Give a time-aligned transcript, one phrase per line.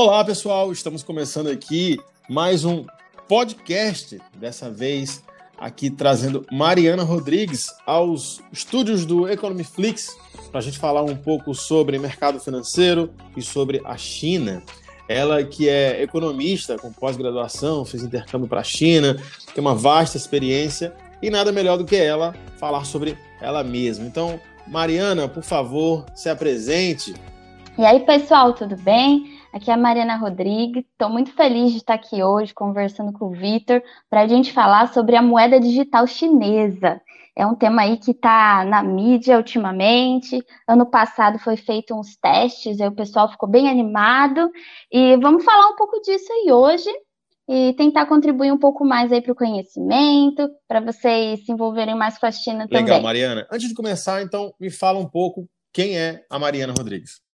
[0.00, 1.98] Olá, pessoal, estamos começando aqui
[2.28, 2.86] mais um
[3.26, 5.24] podcast, dessa vez
[5.58, 10.16] aqui trazendo Mariana Rodrigues aos estúdios do Economy Flix
[10.52, 14.62] para a gente falar um pouco sobre mercado financeiro e sobre a China.
[15.08, 19.16] Ela que é economista com pós-graduação, fez intercâmbio para a China,
[19.52, 24.06] tem uma vasta experiência e nada melhor do que ela falar sobre ela mesma.
[24.06, 27.12] Então, Mariana, por favor, se apresente.
[27.76, 29.37] E aí, pessoal, tudo bem?
[29.52, 30.84] Aqui é a Mariana Rodrigues.
[30.92, 34.92] Estou muito feliz de estar aqui hoje conversando com o Vitor para a gente falar
[34.92, 37.00] sobre a moeda digital chinesa.
[37.34, 40.44] É um tema aí que está na mídia ultimamente.
[40.66, 44.50] Ano passado foi feito uns testes, aí o pessoal ficou bem animado.
[44.92, 46.90] E vamos falar um pouco disso aí hoje
[47.48, 52.18] e tentar contribuir um pouco mais aí para o conhecimento, para vocês se envolverem mais
[52.18, 52.84] com a China Legal, também.
[52.84, 53.46] Legal, Mariana.
[53.50, 57.26] Antes de começar, então, me fala um pouco quem é a Mariana Rodrigues.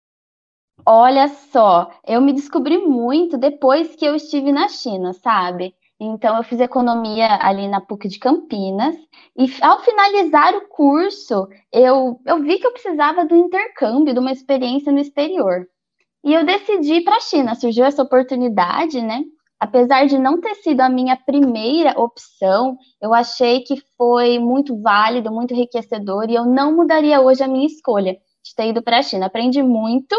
[0.85, 5.75] Olha só, eu me descobri muito depois que eu estive na China, sabe?
[5.99, 8.95] Então, eu fiz economia ali na PUC de Campinas,
[9.37, 14.31] e ao finalizar o curso, eu, eu vi que eu precisava do intercâmbio, de uma
[14.31, 15.65] experiência no exterior.
[16.23, 19.23] E eu decidi ir para a China, surgiu essa oportunidade, né?
[19.59, 25.31] Apesar de não ter sido a minha primeira opção, eu achei que foi muito válido,
[25.31, 29.03] muito enriquecedor, e eu não mudaria hoje a minha escolha de ter ido para a
[29.03, 29.27] China.
[29.27, 30.15] Aprendi muito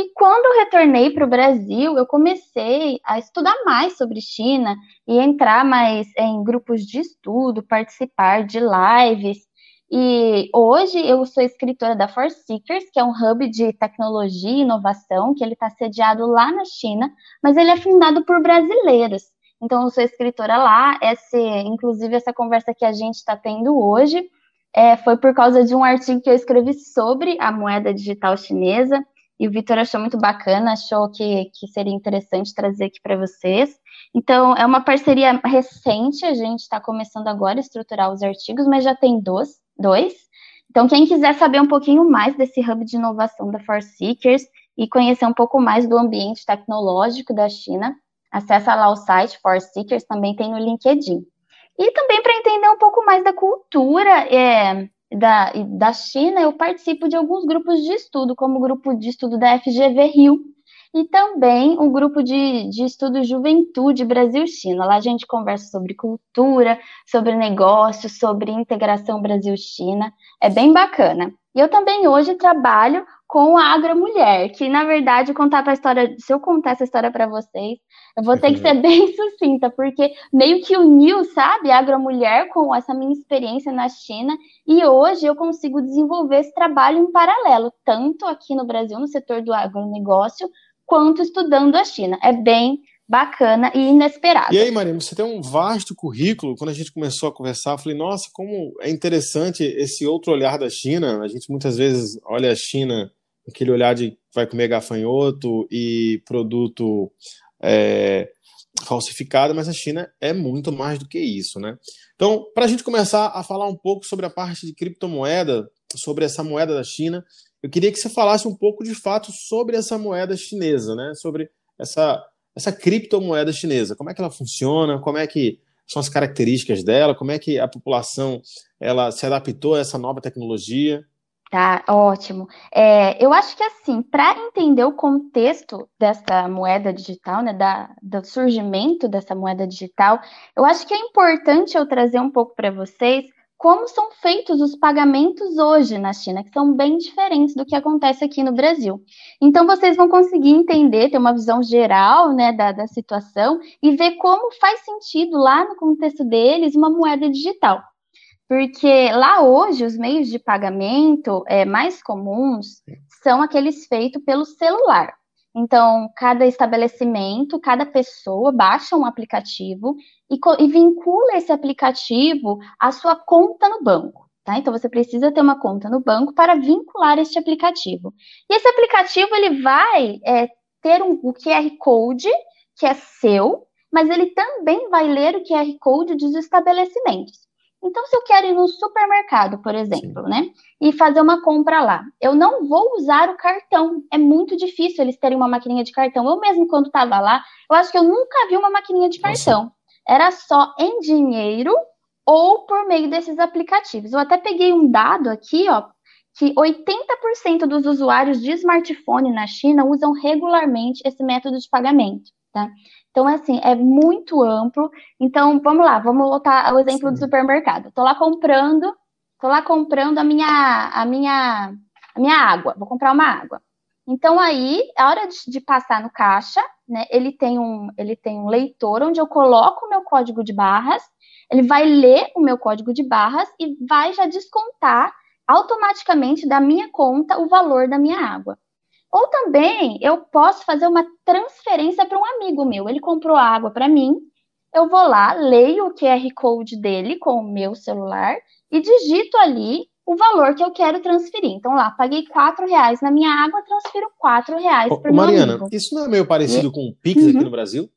[0.00, 4.74] e quando eu retornei para o Brasil, eu comecei a estudar mais sobre China
[5.06, 9.38] e entrar mais em grupos de estudo, participar de lives.
[9.92, 14.60] E hoje eu sou escritora da For Seekers, que é um hub de tecnologia e
[14.60, 17.12] inovação, que ele está sediado lá na China,
[17.42, 19.24] mas ele é fundado por brasileiros.
[19.62, 20.98] Então eu sou escritora lá.
[21.02, 24.30] Esse, inclusive essa conversa que a gente está tendo hoje
[24.74, 29.04] é, foi por causa de um artigo que eu escrevi sobre a moeda digital chinesa
[29.40, 33.74] e o Vitor achou muito bacana, achou que, que seria interessante trazer aqui para vocês.
[34.14, 38.84] Então, é uma parceria recente, a gente está começando agora a estruturar os artigos, mas
[38.84, 40.12] já tem dois, dois.
[40.68, 44.42] Então, quem quiser saber um pouquinho mais desse hub de inovação da For Seekers
[44.76, 47.96] e conhecer um pouco mais do ambiente tecnológico da China,
[48.30, 51.24] acessa lá o site For Seekers, também tem no LinkedIn.
[51.78, 54.86] E também para entender um pouco mais da cultura é,
[55.16, 59.38] da, da China, eu participo de alguns grupos de estudo, como o grupo de estudo
[59.38, 60.38] da FGV Rio
[60.94, 64.84] e também o grupo de, de estudo Juventude Brasil-China.
[64.84, 70.12] Lá a gente conversa sobre cultura, sobre negócios, sobre integração Brasil-China.
[70.40, 71.32] É bem bacana.
[71.54, 76.32] E eu também hoje trabalho com a Agromulher, que na verdade contar a história, se
[76.32, 77.78] eu contar essa história para vocês,
[78.18, 82.74] eu vou ter que ser bem sucinta, porque meio que uniu, sabe, a Agromulher com
[82.74, 84.36] essa minha experiência na China,
[84.66, 89.42] e hoje eu consigo desenvolver esse trabalho em paralelo, tanto aqui no Brasil, no setor
[89.42, 90.50] do agronegócio,
[90.84, 92.18] quanto estudando a China.
[92.20, 94.52] É bem bacana e inesperado.
[94.52, 96.56] E aí, Marina, você tem um vasto currículo.
[96.56, 100.58] Quando a gente começou a conversar, eu falei, nossa, como é interessante esse outro olhar
[100.58, 101.20] da China.
[101.20, 103.10] A gente muitas vezes olha a China
[103.48, 107.10] aquele olhar de vai comer gafanhoto e produto
[107.62, 108.30] é,
[108.84, 111.76] falsificado, mas a China é muito mais do que isso, né?
[112.14, 116.24] Então, para a gente começar a falar um pouco sobre a parte de criptomoeda, sobre
[116.24, 117.24] essa moeda da China,
[117.62, 121.12] eu queria que você falasse um pouco de fato sobre essa moeda chinesa, né?
[121.14, 122.24] Sobre essa
[122.54, 127.14] essa criptomoeda chinesa, como é que ela funciona, como é que são as características dela,
[127.14, 128.42] como é que a população
[128.78, 131.04] ela se adaptou a essa nova tecnologia.
[131.50, 132.46] Tá, ótimo.
[132.72, 138.24] É, eu acho que assim, para entender o contexto dessa moeda digital, né, da, do
[138.24, 140.20] surgimento dessa moeda digital,
[140.56, 143.26] eu acho que é importante eu trazer um pouco para vocês
[143.58, 148.24] como são feitos os pagamentos hoje na China, que são bem diferentes do que acontece
[148.24, 149.02] aqui no Brasil.
[149.42, 154.12] Então, vocês vão conseguir entender, ter uma visão geral né, da, da situação e ver
[154.16, 157.82] como faz sentido lá no contexto deles uma moeda digital.
[158.50, 162.82] Porque lá hoje os meios de pagamento é, mais comuns
[163.22, 165.14] são aqueles feitos pelo celular.
[165.54, 169.94] Então, cada estabelecimento, cada pessoa baixa um aplicativo
[170.28, 174.28] e, e, vincula esse aplicativo à sua conta no banco.
[174.42, 174.58] Tá?
[174.58, 178.12] Então, você precisa ter uma conta no banco para vincular este aplicativo.
[178.50, 180.48] E esse aplicativo ele vai é,
[180.82, 182.28] ter um, o QR Code,
[182.76, 187.48] que é seu, mas ele também vai ler o QR Code dos estabelecimentos.
[187.82, 190.50] Então, se eu quero ir no supermercado, por exemplo, né,
[190.80, 194.02] e fazer uma compra lá, eu não vou usar o cartão.
[194.12, 196.28] É muito difícil eles terem uma maquininha de cartão.
[196.28, 199.64] Eu mesmo, quando estava lá, eu acho que eu nunca vi uma maquininha de cartão.
[199.64, 199.74] Nossa.
[200.06, 201.74] Era só em dinheiro
[202.26, 204.12] ou por meio desses aplicativos.
[204.12, 205.84] Eu até peguei um dado aqui, ó,
[206.36, 212.70] que 80% dos usuários de smartphone na China usam regularmente esse método de pagamento, tá?
[213.10, 214.90] Então, assim, é muito amplo.
[215.18, 217.14] Então, vamos lá, vamos voltar ao exemplo Sim.
[217.14, 217.88] do supermercado.
[217.88, 218.94] Estou lá comprando,
[219.34, 221.74] estou lá comprando a minha, a minha,
[222.14, 222.74] a minha água.
[222.78, 223.60] Vou comprar uma água.
[224.06, 228.38] Então, aí, a hora de, de, passar no caixa, né, ele tem, um, ele tem
[228.38, 231.02] um leitor onde eu coloco o meu código de barras,
[231.50, 235.12] ele vai ler o meu código de barras e vai já descontar
[235.46, 238.58] automaticamente da minha conta o valor da minha água.
[239.12, 242.88] Ou também eu posso fazer uma transferência para um amigo meu.
[242.88, 244.16] Ele comprou água para mim,
[244.74, 248.36] eu vou lá, leio o QR Code dele com o meu celular
[248.70, 251.50] e digito ali o valor que eu quero transferir.
[251.50, 255.68] Então lá, paguei quatro reais na minha água, transfiro quatro reais para o Mariana, amigo.
[255.72, 256.72] isso não é meio parecido e...
[256.72, 257.30] com o Pix uhum.
[257.30, 257.88] aqui no Brasil?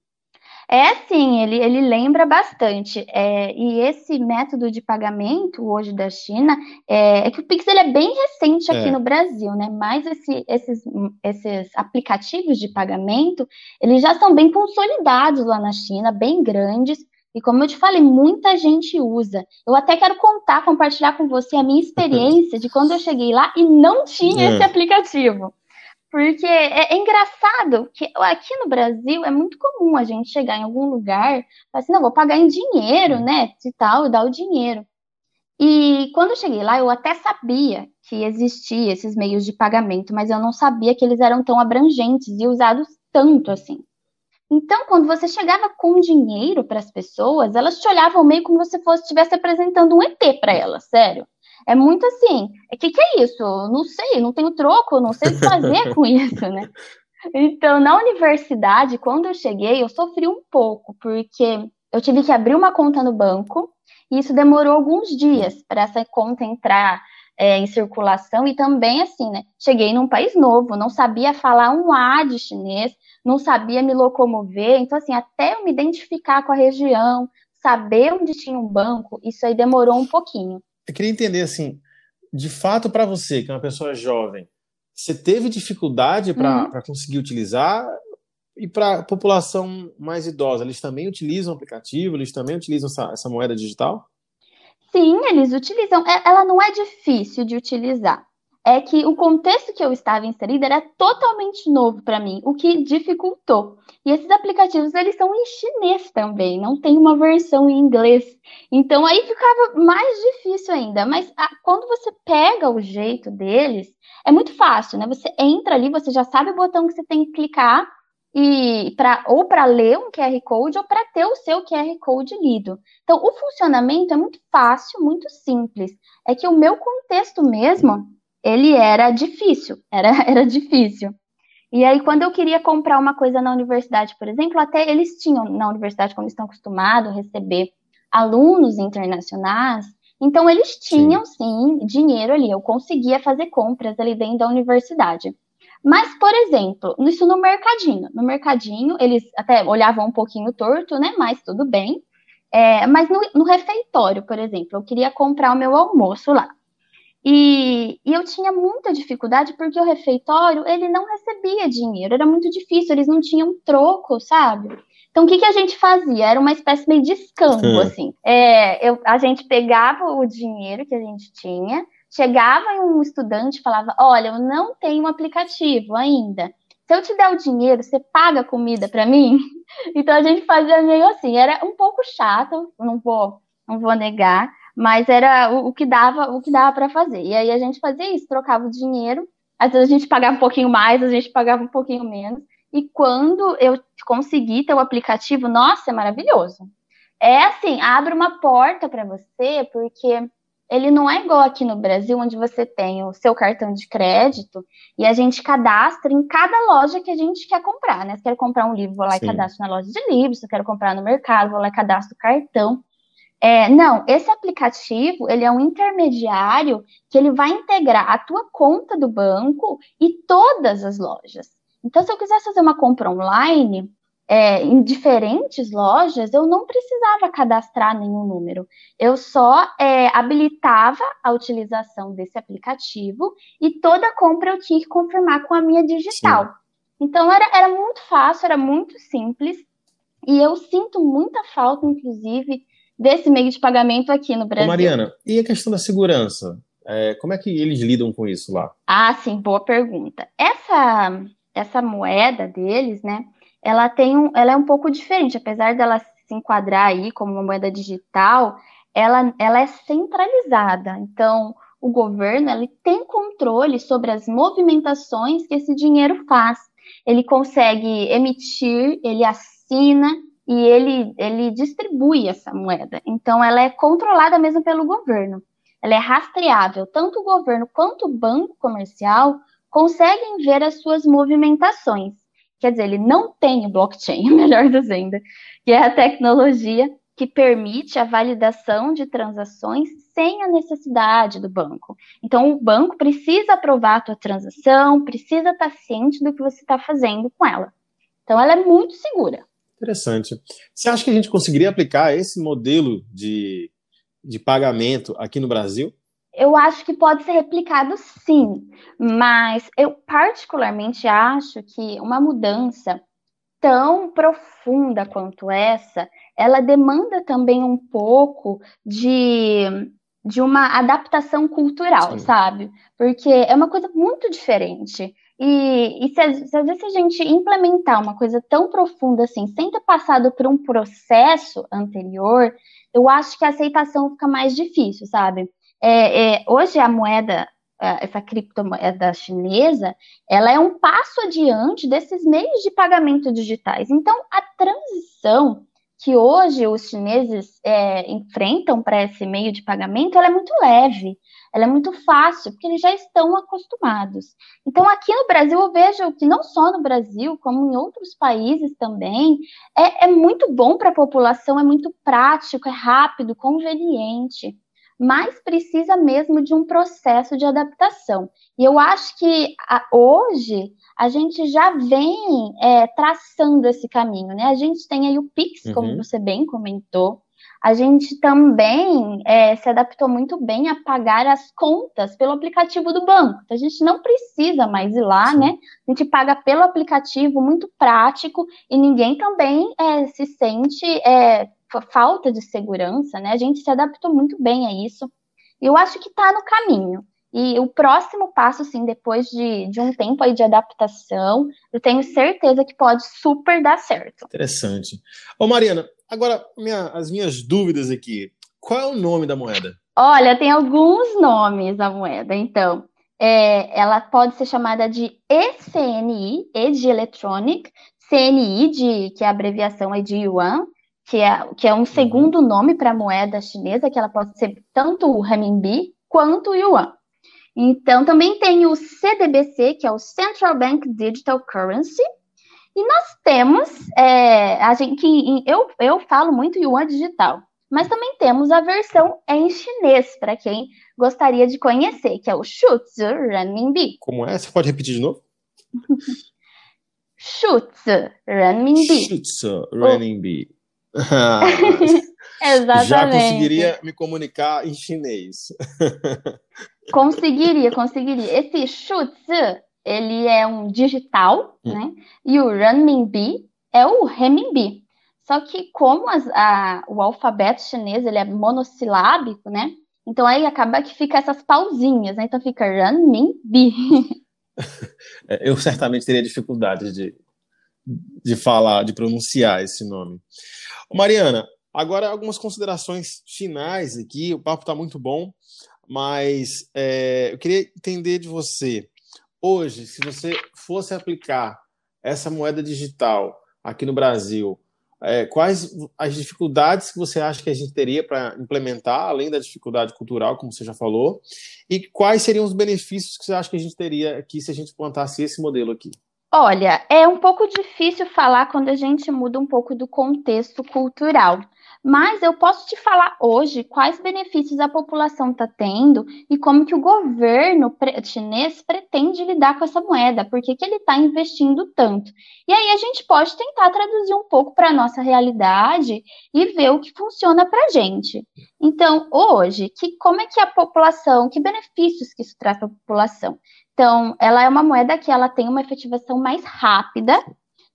[0.70, 3.06] É sim, ele, ele lembra bastante.
[3.10, 6.58] É, e esse método de pagamento hoje da China
[6.88, 8.92] é, é que o Pix ele é bem recente aqui é.
[8.92, 9.70] no Brasil, né?
[9.70, 10.84] Mas esse, esses,
[11.24, 13.48] esses aplicativos de pagamento
[13.82, 17.00] eles já são bem consolidados lá na China, bem grandes.
[17.36, 19.44] E como eu te falei, muita gente usa.
[19.68, 23.52] Eu até quero contar, compartilhar com você a minha experiência de quando eu cheguei lá
[23.58, 24.54] e não tinha é.
[24.54, 25.54] esse aplicativo.
[26.14, 30.62] Porque é, é, engraçado que aqui no Brasil é muito comum a gente chegar em
[30.62, 33.50] algum lugar e falar assim, não, vou pagar em dinheiro, né?
[33.66, 34.86] E tal, e dar o dinheiro.
[35.60, 40.30] E quando eu cheguei lá, eu até sabia que existia esses meios de pagamento, mas
[40.30, 43.84] eu não sabia que eles eram tão abrangentes e usados tanto assim.
[44.52, 48.78] Então, quando você chegava com dinheiro para as pessoas, elas te olhavam meio como se
[48.84, 51.28] você estivesse apresentando um ET para elas, sério.
[51.68, 53.44] É muito assim, o é, que, que é isso?
[53.44, 56.70] Não sei, não tenho troco, não sei o que fazer com isso, né?
[57.34, 62.56] Então, na universidade, quando eu cheguei, eu sofri um pouco, porque eu tive que abrir
[62.56, 63.70] uma conta no banco,
[64.12, 67.02] e isso demorou alguns dias para essa conta entrar
[67.38, 69.44] é, em circulação, e também assim, né?
[69.58, 72.94] Cheguei num país novo, não sabia falar um A de chinês,
[73.24, 77.30] não sabia me locomover, então assim, até eu me identificar com a região,
[77.62, 81.80] saber onde tinha um banco, isso aí demorou um pouquinho eu queria entender assim,
[82.32, 84.48] de fato para você, que é uma pessoa jovem,
[84.94, 86.82] você teve dificuldade para uhum.
[86.86, 87.88] conseguir utilizar
[88.56, 93.12] e para a população mais idosa, eles também utilizam o aplicativo, eles também utilizam essa,
[93.12, 94.08] essa moeda digital?
[94.92, 96.06] Sim, eles utilizam.
[96.08, 98.24] É, ela não é difícil de utilizar
[98.66, 102.84] é que o contexto que eu estava inserida era totalmente novo para mim, o que
[102.84, 103.78] dificultou.
[104.06, 108.26] E esses aplicativos, eles são em chinês também, não tem uma versão em inglês.
[108.72, 111.06] Então aí ficava mais difícil ainda.
[111.06, 113.88] Mas a, quando você pega o jeito deles,
[114.26, 115.08] é muito fácil, né?
[115.08, 117.86] Você entra ali, você já sabe o botão que você tem que clicar
[118.36, 122.36] e para ou para ler um QR Code ou para ter o seu QR Code
[122.42, 122.80] lido.
[123.04, 125.92] Então, o funcionamento é muito fácil, muito simples.
[126.28, 128.08] É que o meu contexto mesmo
[128.44, 131.14] ele era difícil, era, era difícil.
[131.72, 135.46] E aí, quando eu queria comprar uma coisa na universidade, por exemplo, até eles tinham,
[135.46, 137.70] na universidade, como estão acostumados a receber
[138.12, 139.86] alunos internacionais,
[140.22, 141.80] então eles tinham, sim.
[141.80, 145.36] sim, dinheiro ali, eu conseguia fazer compras ali dentro da universidade.
[145.84, 148.10] Mas, por exemplo, isso no mercadinho.
[148.14, 151.14] No mercadinho, eles até olhavam um pouquinho torto, né?
[151.18, 152.02] Mas tudo bem.
[152.52, 156.50] É, mas no, no refeitório, por exemplo, eu queria comprar o meu almoço lá.
[157.26, 162.50] E, e, eu tinha muita dificuldade porque o refeitório ele não recebia dinheiro, era muito
[162.50, 164.78] difícil, eles não tinham troco, sabe?
[165.10, 166.26] Então o que, que a gente fazia?
[166.26, 168.14] Era uma espécie meio de escambo, assim.
[168.26, 173.60] É, eu, a gente pegava o dinheiro que a gente tinha, chegava em um estudante
[173.60, 176.52] e falava: Olha, eu não tenho um aplicativo ainda.
[176.88, 179.40] Se eu te der o dinheiro, você paga comida para mim?
[179.96, 184.54] Então a gente fazia meio assim, era um pouco chato, não vou, não vou negar
[184.76, 187.22] mas era o, o que dava, o que dava para fazer.
[187.22, 189.28] E aí a gente fazia isso, trocava o dinheiro,
[189.58, 192.42] às vezes a gente pagava um pouquinho mais, a gente pagava um pouquinho menos.
[192.72, 196.68] E quando eu consegui ter o aplicativo, nossa, é maravilhoso.
[197.22, 200.28] É assim, abre uma porta para você, porque
[200.70, 204.66] ele não é igual aqui no Brasil, onde você tem o seu cartão de crédito
[204.98, 208.18] e a gente cadastra em cada loja que a gente quer comprar, né?
[208.18, 209.20] Se quer comprar um livro, vou lá Sim.
[209.24, 211.72] e cadastro na loja de livros, se eu quero comprar no mercado, vou lá e
[211.72, 212.84] cadastro o cartão.
[213.46, 218.98] É, não, esse aplicativo ele é um intermediário que ele vai integrar a tua conta
[218.98, 221.50] do banco e todas as lojas.
[221.84, 223.92] Então, se eu quisesse fazer uma compra online
[224.30, 228.66] é, em diferentes lojas, eu não precisava cadastrar nenhum número.
[228.98, 235.44] Eu só é, habilitava a utilização desse aplicativo e toda compra eu tinha que confirmar
[235.44, 236.46] com a minha digital.
[236.46, 236.52] Sim.
[237.02, 239.58] Então, era, era muito fácil, era muito simples.
[240.26, 242.66] E eu sinto muita falta, inclusive,
[242.98, 244.66] desse meio de pagamento aqui no Brasil.
[244.66, 246.60] Ô Mariana, e a questão da segurança?
[246.86, 248.72] É, como é que eles lidam com isso lá?
[248.86, 250.28] Ah, sim, boa pergunta.
[250.38, 251.22] Essa,
[251.54, 253.24] essa moeda deles, né?
[253.62, 257.44] Ela tem um, ela é um pouco diferente, apesar dela se enquadrar aí como uma
[257.44, 258.58] moeda digital,
[258.94, 260.98] ela, ela é centralizada.
[261.00, 266.60] Então, o governo ele tem controle sobre as movimentações que esse dinheiro faz.
[267.06, 270.14] Ele consegue emitir, ele assina
[270.48, 273.02] e ele, ele distribui essa moeda.
[273.06, 275.42] Então, ela é controlada mesmo pelo governo.
[275.82, 276.86] Ela é rastreável.
[276.86, 282.14] Tanto o governo quanto o banco comercial conseguem ver as suas movimentações.
[282.60, 285.18] Quer dizer, ele não tem o blockchain, melhor dizendo,
[285.66, 291.96] que é a tecnologia que permite a validação de transações sem a necessidade do banco.
[292.24, 296.80] Então, o banco precisa aprovar a tua transação, precisa estar ciente do que você está
[296.80, 297.72] fazendo com ela.
[298.24, 299.46] Então, ela é muito segura.
[299.78, 300.36] Interessante.
[300.74, 303.72] Você acha que a gente conseguiria aplicar esse modelo de,
[304.24, 305.94] de pagamento aqui no Brasil?
[306.34, 313.00] Eu acho que pode ser replicado sim, mas eu particularmente acho que uma mudança
[313.64, 319.64] tão profunda quanto essa, ela demanda também um pouco de,
[320.26, 322.20] de uma adaptação cultural, Sim.
[322.20, 322.72] sabe?
[322.98, 325.14] Porque é uma coisa muito diferente.
[325.40, 329.72] E, e se, se às vezes a gente implementar uma coisa tão profunda assim, sem
[329.72, 332.56] ter passado por um processo anterior,
[332.94, 335.50] eu acho que a aceitação fica mais difícil, sabe?
[335.82, 337.48] É, é, hoje a moeda
[338.02, 339.94] essa criptomoeda chinesa,
[340.30, 343.90] ela é um passo adiante desses meios de pagamento digitais.
[343.90, 345.66] Então, a transição
[346.04, 351.18] que hoje os chineses é, enfrentam para esse meio de pagamento, ela é muito leve,
[351.56, 354.36] ela é muito fácil, porque eles já estão acostumados.
[354.68, 358.76] Então, aqui no Brasil, eu vejo que não só no Brasil, como em outros países
[358.78, 359.40] também,
[359.78, 364.58] é, é muito bom para a população, é muito prático, é rápido, conveniente
[365.04, 368.30] mas precisa mesmo de um processo de adaptação.
[368.58, 374.44] E eu acho que a, hoje a gente já vem é, traçando esse caminho, né?
[374.44, 375.74] A gente tem aí o Pix, uhum.
[375.74, 377.22] como você bem comentou.
[377.62, 383.06] A gente também é, se adaptou muito bem a pagar as contas pelo aplicativo do
[383.06, 383.40] banco.
[383.44, 385.38] Então, a gente não precisa mais ir lá, Sim.
[385.38, 385.58] né?
[385.88, 391.50] A gente paga pelo aplicativo, muito prático, e ninguém também é, se sente é,
[391.82, 393.32] falta de segurança, né?
[393.32, 395.10] A gente se adaptou muito bem a isso.
[395.62, 397.06] Eu acho que está no caminho.
[397.34, 402.04] E o próximo passo, sim, depois de, de um tempo aí de adaptação, eu tenho
[402.04, 404.26] certeza que pode super dar certo.
[404.26, 405.02] Interessante.
[405.40, 408.32] Ô, Mariana, agora minha, as minhas dúvidas aqui.
[408.60, 409.74] Qual é o nome da moeda?
[409.96, 412.36] Olha, tem alguns nomes a moeda.
[412.36, 412.86] Então,
[413.20, 417.72] é, ela pode ser chamada de ECNI, E de Electronic,
[418.10, 420.68] CNI, de, que é a abreviação é de Yuan,
[421.06, 421.86] que é, que é um uhum.
[421.86, 426.56] segundo nome para a moeda chinesa, que ela pode ser tanto o renminbi quanto o
[426.56, 426.94] yuan.
[427.56, 432.02] Então, também tem o CDBC, que é o Central Bank Digital Currency,
[432.76, 438.16] e nós temos, é, a gente, que eu, eu falo muito yuan digital, mas também
[438.18, 440.68] temos a versão em chinês, para quem
[440.98, 443.98] gostaria de conhecer, que é o Shuzi Renminbi.
[444.00, 444.38] Como é?
[444.38, 445.22] Você pode repetir de novo?
[447.16, 449.08] Shuzi Renminbi.
[449.08, 450.50] Shuzi Renminbi.
[452.44, 452.88] Exatamente.
[452.88, 455.48] Já conseguiria me comunicar em chinês.
[456.92, 458.40] conseguiria, conseguiria.
[458.40, 461.74] Esse Shuzi, ele é um digital, hum.
[461.74, 461.92] né?
[462.26, 464.84] E o renminbi é o renminbi.
[465.26, 469.72] Só que como as, a, o alfabeto chinês ele é monossilábico, né?
[470.06, 472.26] Então aí acaba que fica essas pausinhas, né?
[472.26, 473.74] Então fica renminbi.
[475.28, 477.16] É, eu certamente teria dificuldade de,
[478.24, 480.22] de falar, de pronunciar esse nome.
[480.94, 484.32] Mariana, agora algumas considerações finais aqui.
[484.32, 485.34] O papo está muito bom,
[485.90, 488.88] mas é, eu queria entender de você.
[489.42, 491.60] Hoje, se você fosse aplicar
[492.04, 494.60] essa moeda digital aqui no Brasil,
[495.02, 499.40] é, quais as dificuldades que você acha que a gente teria para implementar, além da
[499.40, 501.22] dificuldade cultural, como você já falou,
[501.68, 504.54] e quais seriam os benefícios que você acha que a gente teria aqui se a
[504.54, 505.90] gente plantasse esse modelo aqui?
[506.36, 511.40] Olha, é um pouco difícil falar quando a gente muda um pouco do contexto cultural.
[511.84, 516.74] Mas eu posso te falar hoje quais benefícios a população está tendo e como que
[516.74, 522.12] o governo chinês pretende lidar com essa moeda, por que ele está investindo tanto.
[522.48, 526.02] E aí a gente pode tentar traduzir um pouco para a nossa realidade
[526.34, 528.26] e ver o que funciona para a gente.
[528.60, 532.72] Então, hoje, que, como é que a população, que benefícios que isso traz para a
[532.72, 533.38] população?
[533.74, 537.14] Então, ela é uma moeda que ela tem uma efetivação mais rápida,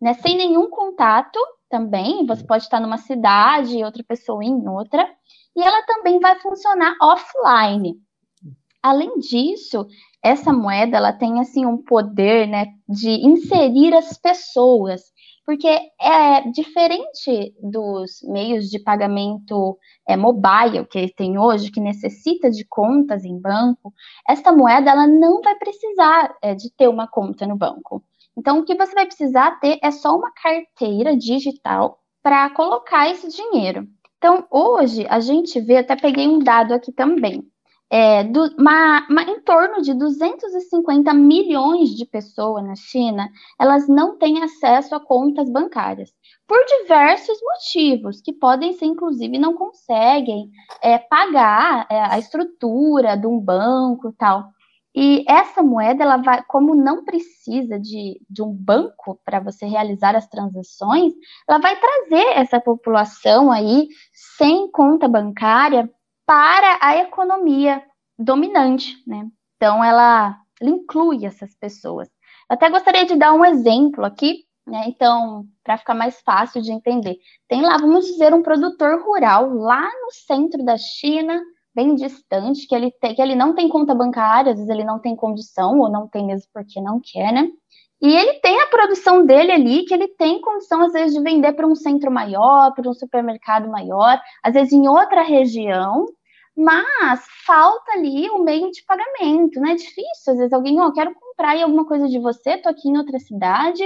[0.00, 1.38] né, sem nenhum contato
[1.68, 2.24] também.
[2.26, 5.08] Você pode estar numa cidade e outra pessoa em outra.
[5.56, 7.96] E ela também vai funcionar offline.
[8.80, 9.86] Além disso,
[10.22, 15.02] essa moeda ela tem assim um poder, né, de inserir as pessoas,
[15.48, 15.66] porque
[15.98, 23.24] é diferente dos meios de pagamento é, mobile que tem hoje, que necessita de contas
[23.24, 23.94] em banco.
[24.28, 28.04] Esta moeda ela não vai precisar é, de ter uma conta no banco.
[28.36, 33.30] Então, o que você vai precisar ter é só uma carteira digital para colocar esse
[33.30, 33.88] dinheiro.
[34.18, 37.42] Então, hoje, a gente vê, até peguei um dado aqui também,
[37.90, 43.28] é, do, uma, uma, em torno de 250 milhões de pessoas na China,
[43.58, 46.12] elas não têm acesso a contas bancárias,
[46.46, 50.50] por diversos motivos, que podem ser, inclusive, não conseguem
[50.82, 54.44] é, pagar é, a estrutura de um banco tal.
[54.94, 60.16] E essa moeda, ela vai, como não precisa de, de um banco para você realizar
[60.16, 61.12] as transações,
[61.48, 65.88] ela vai trazer essa população aí sem conta bancária
[66.28, 67.82] para a economia
[68.18, 69.26] dominante, né?
[69.56, 72.06] Então ela, ela inclui essas pessoas.
[72.50, 74.84] Eu até gostaria de dar um exemplo aqui, né?
[74.88, 77.16] Então, para ficar mais fácil de entender.
[77.48, 81.40] Tem lá, vamos dizer, um produtor rural lá no centro da China,
[81.74, 84.98] bem distante, que ele, tem, que ele não tem conta bancária, às vezes ele não
[84.98, 87.48] tem condição, ou não tem mesmo porque não quer, né?
[88.02, 91.54] E ele tem a produção dele ali, que ele tem condição, às vezes, de vender
[91.54, 96.06] para um centro maior, para um supermercado maior, às vezes em outra região,
[96.58, 99.72] mas falta ali o meio de pagamento, né?
[99.72, 102.68] É difícil, às vezes alguém, ó, oh, quero comprar aí alguma coisa de você, tô
[102.68, 103.84] aqui em outra cidade,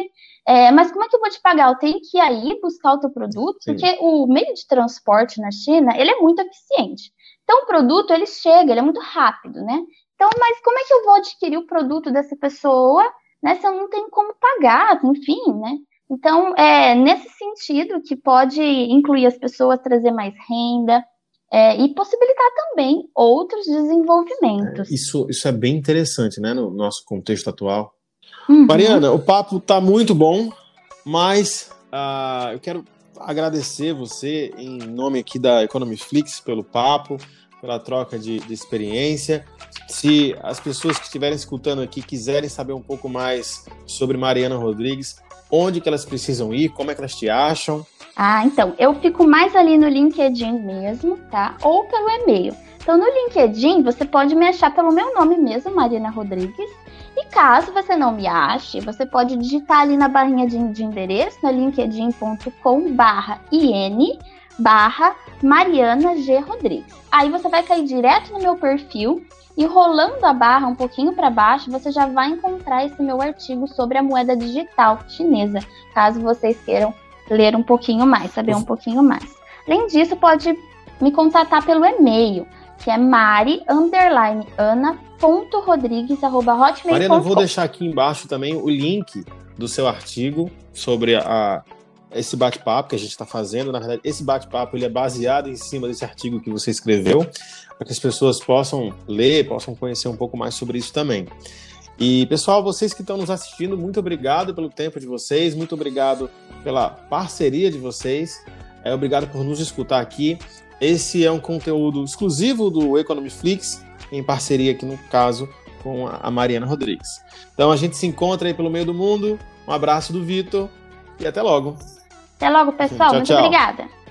[0.49, 1.69] é, mas como é que eu vou te pagar?
[1.69, 3.73] Eu tenho que ir aí buscar o teu produto, Sim.
[3.73, 7.13] porque o meio de transporte na China, ele é muito eficiente.
[7.45, 9.79] Então, o produto, ele chega, ele é muito rápido, né?
[10.15, 13.05] Então, mas como é que eu vou adquirir o produto dessa pessoa,
[13.43, 15.77] né, se eu não tenho como pagar, enfim, né?
[16.11, 21.05] Então, é nesse sentido que pode incluir as pessoas, trazer mais renda,
[21.53, 24.91] é, e possibilitar também outros desenvolvimentos.
[24.91, 27.95] É, isso, isso é bem interessante, né, no nosso contexto atual.
[28.49, 28.67] Uhum.
[28.67, 30.51] Mariana, o papo está muito bom,
[31.05, 32.85] mas uh, eu quero
[33.21, 37.19] agradecer você em nome aqui da Economiflix pelo papo,
[37.61, 39.45] pela troca de, de, experiência.
[39.89, 45.17] Se as pessoas que estiverem escutando aqui quiserem saber um pouco mais sobre Mariana Rodrigues,
[45.51, 47.87] onde que elas precisam ir, como é que elas te acham?
[48.17, 51.57] Ah, então, eu fico mais ali no LinkedIn mesmo, tá?
[51.63, 52.55] Ou pelo e-mail.
[52.77, 56.71] Então, no LinkedIn, você pode me achar pelo meu nome mesmo, Marina Rodrigues.
[57.17, 61.39] E caso você não me ache, você pode digitar ali na barrinha de, de endereço,
[61.43, 64.19] no linkedin.com barra IN
[64.59, 66.39] barra Mariana G.
[66.39, 66.95] Rodrigues.
[67.11, 69.25] Aí você vai cair direto no meu perfil
[69.57, 73.67] e rolando a barra um pouquinho para baixo, você já vai encontrar esse meu artigo
[73.69, 75.61] sobre a moeda digital chinesa,
[75.95, 76.95] caso vocês queiram
[77.31, 79.25] ler um pouquinho mais, saber um pouquinho mais.
[79.67, 80.57] Além disso, pode
[81.01, 82.47] me contatar pelo e-mail,
[82.79, 84.47] que é mari underline.
[86.93, 89.25] Mariana, eu vou deixar aqui embaixo também o link
[89.57, 91.63] do seu artigo sobre a,
[92.15, 93.73] esse bate-papo que a gente está fazendo.
[93.73, 97.27] Na verdade, esse bate-papo ele é baseado em cima desse artigo que você escreveu,
[97.77, 101.27] para que as pessoas possam ler, possam conhecer um pouco mais sobre isso também.
[102.05, 106.29] E, pessoal, vocês que estão nos assistindo, muito obrigado pelo tempo de vocês, muito obrigado
[106.65, 108.45] pela parceria de vocês,
[108.83, 110.37] é, obrigado por nos escutar aqui.
[110.81, 115.49] Esse é um conteúdo exclusivo do Economiflix, em parceria aqui, no caso,
[115.81, 117.23] com a Mariana Rodrigues.
[117.55, 119.39] Então, a gente se encontra aí pelo meio do mundo.
[119.65, 120.69] Um abraço do Vitor
[121.21, 121.77] e até logo.
[122.35, 123.11] Até logo, pessoal.
[123.11, 123.39] Tchau, muito tchau.
[123.39, 124.02] obrigada.